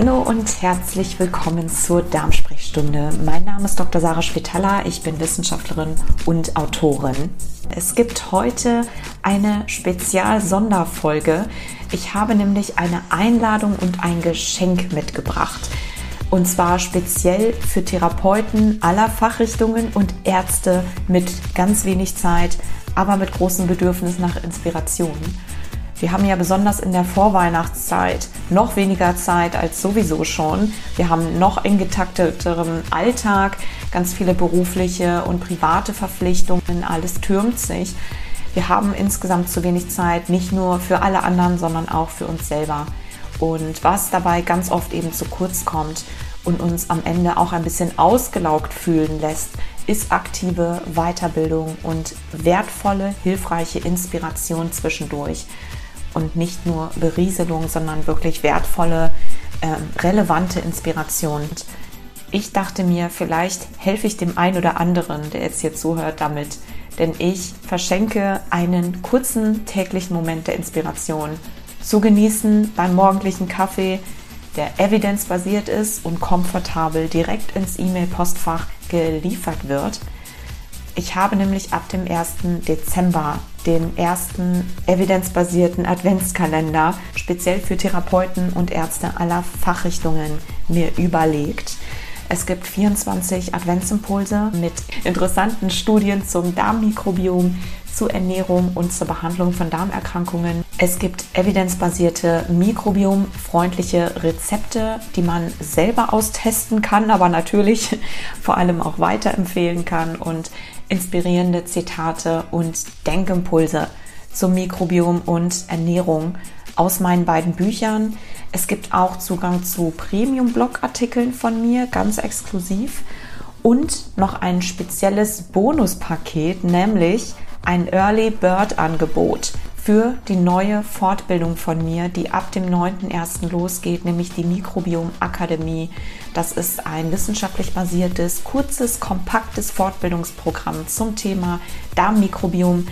Hallo 0.00 0.22
und 0.22 0.62
herzlich 0.62 1.18
willkommen 1.18 1.68
zur 1.68 2.02
Darmsprechstunde. 2.02 3.10
Mein 3.24 3.44
Name 3.44 3.64
ist 3.64 3.80
Dr. 3.80 4.00
Sarah 4.00 4.22
Spitaler, 4.22 4.86
ich 4.86 5.02
bin 5.02 5.18
Wissenschaftlerin 5.18 5.96
und 6.24 6.54
Autorin. 6.54 7.30
Es 7.74 7.96
gibt 7.96 8.30
heute 8.30 8.82
eine 9.22 9.64
Spezial-Sonderfolge. 9.66 11.46
Ich 11.90 12.14
habe 12.14 12.36
nämlich 12.36 12.78
eine 12.78 13.02
Einladung 13.10 13.74
und 13.80 14.04
ein 14.04 14.22
Geschenk 14.22 14.92
mitgebracht. 14.92 15.68
Und 16.30 16.46
zwar 16.46 16.78
speziell 16.78 17.52
für 17.54 17.84
Therapeuten 17.84 18.80
aller 18.82 19.08
Fachrichtungen 19.08 19.88
und 19.94 20.14
Ärzte 20.22 20.84
mit 21.08 21.28
ganz 21.56 21.84
wenig 21.84 22.14
Zeit, 22.14 22.56
aber 22.94 23.16
mit 23.16 23.32
großem 23.32 23.66
Bedürfnis 23.66 24.20
nach 24.20 24.44
Inspiration. 24.44 25.18
Wir 26.00 26.12
haben 26.12 26.24
ja 26.24 26.36
besonders 26.36 26.78
in 26.78 26.92
der 26.92 27.04
Vorweihnachtszeit 27.04 28.28
noch 28.50 28.76
weniger 28.76 29.16
Zeit 29.16 29.56
als 29.56 29.82
sowieso 29.82 30.22
schon. 30.22 30.72
Wir 30.94 31.08
haben 31.08 31.40
noch 31.40 31.64
eng 31.64 31.78
getakteteren 31.78 32.82
Alltag, 32.90 33.56
ganz 33.90 34.14
viele 34.14 34.32
berufliche 34.32 35.24
und 35.24 35.40
private 35.40 35.92
Verpflichtungen, 35.92 36.84
alles 36.86 37.14
türmt 37.14 37.58
sich. 37.58 37.96
Wir 38.54 38.68
haben 38.68 38.94
insgesamt 38.94 39.50
zu 39.50 39.64
wenig 39.64 39.90
Zeit, 39.90 40.28
nicht 40.28 40.52
nur 40.52 40.78
für 40.78 41.02
alle 41.02 41.24
anderen, 41.24 41.58
sondern 41.58 41.88
auch 41.88 42.10
für 42.10 42.26
uns 42.26 42.46
selber. 42.46 42.86
Und 43.40 43.82
was 43.82 44.10
dabei 44.10 44.42
ganz 44.42 44.70
oft 44.70 44.92
eben 44.92 45.12
zu 45.12 45.24
kurz 45.24 45.64
kommt 45.64 46.04
und 46.44 46.60
uns 46.60 46.90
am 46.90 47.02
Ende 47.04 47.36
auch 47.36 47.52
ein 47.52 47.64
bisschen 47.64 47.98
ausgelaugt 47.98 48.72
fühlen 48.72 49.20
lässt, 49.20 49.50
ist 49.88 50.12
aktive 50.12 50.80
Weiterbildung 50.94 51.76
und 51.82 52.14
wertvolle, 52.32 53.14
hilfreiche 53.24 53.80
Inspiration 53.80 54.70
zwischendurch 54.70 55.46
und 56.14 56.36
nicht 56.36 56.66
nur 56.66 56.90
Berieselung, 56.96 57.68
sondern 57.68 58.06
wirklich 58.06 58.42
wertvolle, 58.42 59.10
äh, 59.60 60.02
relevante 60.02 60.60
Inspiration. 60.60 61.42
Ich 62.30 62.52
dachte 62.52 62.84
mir, 62.84 63.08
vielleicht 63.08 63.66
helfe 63.78 64.06
ich 64.06 64.16
dem 64.16 64.36
einen 64.36 64.58
oder 64.58 64.78
anderen, 64.78 65.30
der 65.30 65.42
jetzt 65.42 65.60
hier 65.60 65.74
zuhört, 65.74 66.20
damit, 66.20 66.58
denn 66.98 67.14
ich 67.18 67.54
verschenke 67.66 68.40
einen 68.50 69.02
kurzen 69.02 69.64
täglichen 69.64 70.14
Moment 70.14 70.46
der 70.46 70.56
Inspiration 70.56 71.30
zu 71.80 72.00
genießen 72.00 72.72
beim 72.76 72.94
morgendlichen 72.94 73.48
Kaffee, 73.48 74.00
der 74.56 74.78
evidenzbasiert 74.78 75.68
ist 75.68 76.04
und 76.04 76.20
komfortabel 76.20 77.08
direkt 77.08 77.56
ins 77.56 77.78
E-Mail-Postfach 77.78 78.66
geliefert 78.88 79.68
wird. 79.68 80.00
Ich 80.98 81.14
habe 81.14 81.36
nämlich 81.36 81.72
ab 81.72 81.88
dem 81.90 82.10
1. 82.10 82.38
Dezember 82.66 83.38
den 83.66 83.96
ersten 83.96 84.68
evidenzbasierten 84.88 85.86
Adventskalender 85.86 86.98
speziell 87.14 87.60
für 87.60 87.76
Therapeuten 87.76 88.52
und 88.52 88.72
Ärzte 88.72 89.12
aller 89.16 89.44
Fachrichtungen 89.60 90.32
mir 90.66 90.90
überlegt. 90.98 91.76
Es 92.28 92.46
gibt 92.46 92.66
24 92.66 93.54
Adventsimpulse 93.54 94.50
mit 94.60 94.72
interessanten 95.04 95.70
Studien 95.70 96.26
zum 96.26 96.56
Darmmikrobiom, 96.56 97.56
zur 97.94 98.12
Ernährung 98.12 98.72
und 98.74 98.92
zur 98.92 99.06
Behandlung 99.06 99.52
von 99.52 99.70
Darmerkrankungen. 99.70 100.64
Es 100.78 100.98
gibt 100.98 101.24
evidenzbasierte 101.32 102.44
mikrobiomfreundliche 102.48 104.22
Rezepte, 104.22 105.00
die 105.16 105.22
man 105.22 105.52
selber 105.60 106.12
austesten 106.12 106.82
kann, 106.82 107.10
aber 107.10 107.28
natürlich 107.28 107.98
vor 108.42 108.56
allem 108.56 108.80
auch 108.80 108.98
weiterempfehlen 108.98 109.84
kann 109.84 110.16
und 110.16 110.50
inspirierende 110.88 111.64
Zitate 111.64 112.44
und 112.50 112.84
Denkimpulse 113.06 113.88
zum 114.32 114.54
Mikrobiom 114.54 115.22
und 115.26 115.64
Ernährung 115.68 116.36
aus 116.76 117.00
meinen 117.00 117.24
beiden 117.24 117.54
Büchern. 117.54 118.16
Es 118.52 118.66
gibt 118.66 118.94
auch 118.94 119.18
Zugang 119.18 119.64
zu 119.64 119.92
Premium-Blog-Artikeln 119.96 121.32
von 121.32 121.60
mir, 121.60 121.86
ganz 121.86 122.18
exklusiv. 122.18 123.02
Und 123.62 124.16
noch 124.16 124.40
ein 124.40 124.62
spezielles 124.62 125.42
Bonuspaket, 125.42 126.64
nämlich 126.64 127.34
ein 127.64 127.88
Early 127.88 128.30
Bird 128.30 128.78
Angebot 128.78 129.52
für 129.88 130.18
die 130.28 130.36
neue 130.36 130.82
Fortbildung 130.82 131.56
von 131.56 131.82
mir, 131.82 132.10
die 132.10 132.30
ab 132.30 132.52
dem 132.52 132.66
9.1. 132.66 133.50
losgeht, 133.50 134.04
nämlich 134.04 134.30
die 134.34 134.44
Mikrobiom 134.44 135.12
Akademie. 135.18 135.88
Das 136.34 136.52
ist 136.52 136.86
ein 136.86 137.10
wissenschaftlich 137.10 137.72
basiertes, 137.72 138.44
kurzes, 138.44 139.00
kompaktes 139.00 139.70
Fortbildungsprogramm 139.70 140.86
zum 140.88 141.16
Thema 141.16 141.58
Darmmikrobiom 141.94 142.86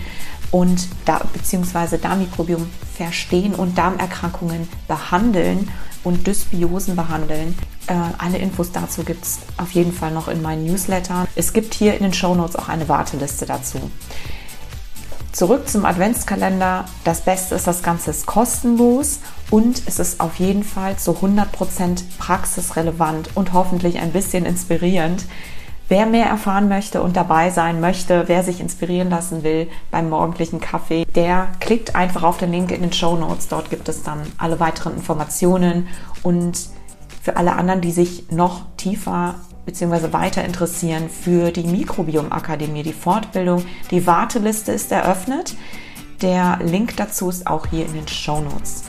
und 0.49 0.87
da, 1.05 1.21
beziehungsweise 1.33 1.99
Darmmikrobiom 1.99 2.67
verstehen 2.95 3.53
und 3.53 3.77
Darmerkrankungen 3.77 4.67
behandeln 4.87 5.69
und 6.03 6.25
Dysbiosen 6.25 6.95
behandeln. 6.95 7.55
Äh, 7.85 7.93
alle 8.17 8.39
Infos 8.39 8.71
dazu 8.71 9.03
gibt 9.03 9.23
es 9.23 9.37
auf 9.57 9.69
jeden 9.73 9.93
Fall 9.93 10.09
noch 10.09 10.29
in 10.29 10.41
meinen 10.41 10.65
Newslettern. 10.65 11.27
Es 11.35 11.53
gibt 11.53 11.75
hier 11.75 11.93
in 11.93 12.01
den 12.01 12.13
Show 12.13 12.33
Notes 12.33 12.55
auch 12.55 12.69
eine 12.69 12.89
Warteliste 12.89 13.45
dazu. 13.45 13.91
Zurück 15.37 15.69
zum 15.69 15.85
Adventskalender. 15.85 16.85
Das 17.03 17.21
Beste 17.21 17.53
ist, 17.53 17.67
das 17.67 17.83
Ganze 17.83 18.09
ist 18.09 18.25
kostenlos 18.25 19.19
und 19.51 19.83
es 19.85 19.99
ist 19.99 20.19
auf 20.19 20.37
jeden 20.37 20.63
Fall 20.63 20.97
zu 20.97 21.11
100% 21.11 22.01
praxisrelevant 22.17 23.29
und 23.35 23.53
hoffentlich 23.53 23.99
ein 23.99 24.11
bisschen 24.11 24.47
inspirierend. 24.47 25.25
Wer 25.89 26.07
mehr 26.07 26.25
erfahren 26.25 26.67
möchte 26.67 27.03
und 27.03 27.15
dabei 27.15 27.51
sein 27.51 27.79
möchte, 27.79 28.23
wer 28.25 28.41
sich 28.41 28.59
inspirieren 28.59 29.11
lassen 29.11 29.43
will 29.43 29.67
beim 29.91 30.09
morgendlichen 30.09 30.59
Kaffee, 30.59 31.05
der 31.13 31.49
klickt 31.59 31.95
einfach 31.95 32.23
auf 32.23 32.39
den 32.39 32.51
Link 32.51 32.71
in 32.71 32.81
den 32.81 32.91
Show 32.91 33.15
Notes. 33.15 33.47
Dort 33.47 33.69
gibt 33.69 33.89
es 33.89 34.01
dann 34.01 34.21
alle 34.39 34.59
weiteren 34.59 34.95
Informationen 34.95 35.87
und 36.23 36.57
für 37.21 37.37
alle 37.37 37.53
anderen, 37.53 37.81
die 37.81 37.91
sich 37.91 38.31
noch 38.31 38.61
tiefer 38.75 39.35
bzw. 39.67 40.13
weiter 40.13 40.43
interessieren 40.43 41.09
für 41.09 41.51
die 41.51 41.63
Mikrobiomakademie, 41.63 42.83
die 42.83 42.93
Fortbildung. 42.93 43.63
Die 43.91 44.07
Warteliste 44.07 44.71
ist 44.71 44.91
eröffnet. 44.91 45.55
Der 46.21 46.57
Link 46.63 46.95
dazu 46.97 47.29
ist 47.29 47.45
auch 47.45 47.67
hier 47.67 47.85
in 47.85 47.93
den 47.93 48.07
Show 48.07 48.41
Notes. 48.41 48.85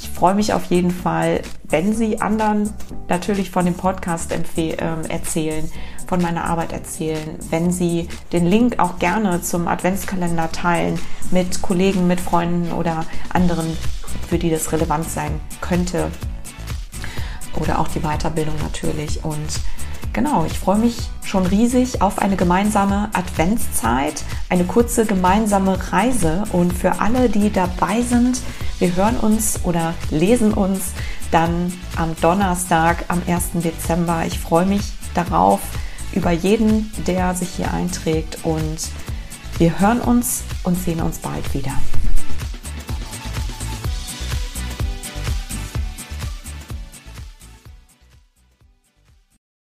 Ich 0.00 0.08
freue 0.08 0.34
mich 0.34 0.54
auf 0.54 0.64
jeden 0.64 0.90
Fall, 0.90 1.42
wenn 1.64 1.94
Sie 1.94 2.20
anderen 2.22 2.72
natürlich 3.08 3.50
von 3.50 3.66
dem 3.66 3.74
Podcast 3.74 4.32
äh, 4.32 4.74
erzählen, 5.08 5.70
von 6.06 6.22
meiner 6.22 6.44
Arbeit 6.44 6.72
erzählen, 6.72 7.38
wenn 7.50 7.70
Sie 7.70 8.08
den 8.32 8.46
Link 8.46 8.78
auch 8.78 8.98
gerne 8.98 9.42
zum 9.42 9.68
Adventskalender 9.68 10.50
teilen 10.50 10.98
mit 11.30 11.60
Kollegen, 11.60 12.06
mit 12.06 12.20
Freunden 12.20 12.72
oder 12.72 13.04
anderen, 13.28 13.76
für 14.28 14.38
die 14.38 14.50
das 14.50 14.72
relevant 14.72 15.10
sein 15.10 15.40
könnte. 15.60 16.10
Oder 17.60 17.78
auch 17.78 17.88
die 17.88 18.00
Weiterbildung 18.00 18.54
natürlich. 18.62 19.24
Und 19.24 19.60
Genau, 20.16 20.46
ich 20.46 20.58
freue 20.58 20.78
mich 20.78 20.96
schon 21.26 21.44
riesig 21.44 22.00
auf 22.00 22.20
eine 22.20 22.36
gemeinsame 22.36 23.10
Adventszeit, 23.12 24.24
eine 24.48 24.64
kurze 24.64 25.04
gemeinsame 25.04 25.78
Reise 25.92 26.44
und 26.52 26.72
für 26.72 27.00
alle, 27.00 27.28
die 27.28 27.52
dabei 27.52 28.00
sind, 28.00 28.40
wir 28.78 28.96
hören 28.96 29.18
uns 29.18 29.60
oder 29.64 29.92
lesen 30.08 30.54
uns 30.54 30.92
dann 31.32 31.70
am 31.96 32.16
Donnerstag, 32.22 33.04
am 33.08 33.20
1. 33.26 33.62
Dezember. 33.62 34.24
Ich 34.26 34.38
freue 34.38 34.64
mich 34.64 34.94
darauf, 35.12 35.60
über 36.14 36.30
jeden, 36.30 36.90
der 37.06 37.34
sich 37.34 37.50
hier 37.50 37.74
einträgt 37.74 38.38
und 38.42 38.88
wir 39.58 39.78
hören 39.80 40.00
uns 40.00 40.44
und 40.64 40.82
sehen 40.82 41.02
uns 41.02 41.18
bald 41.18 41.52
wieder. 41.52 41.72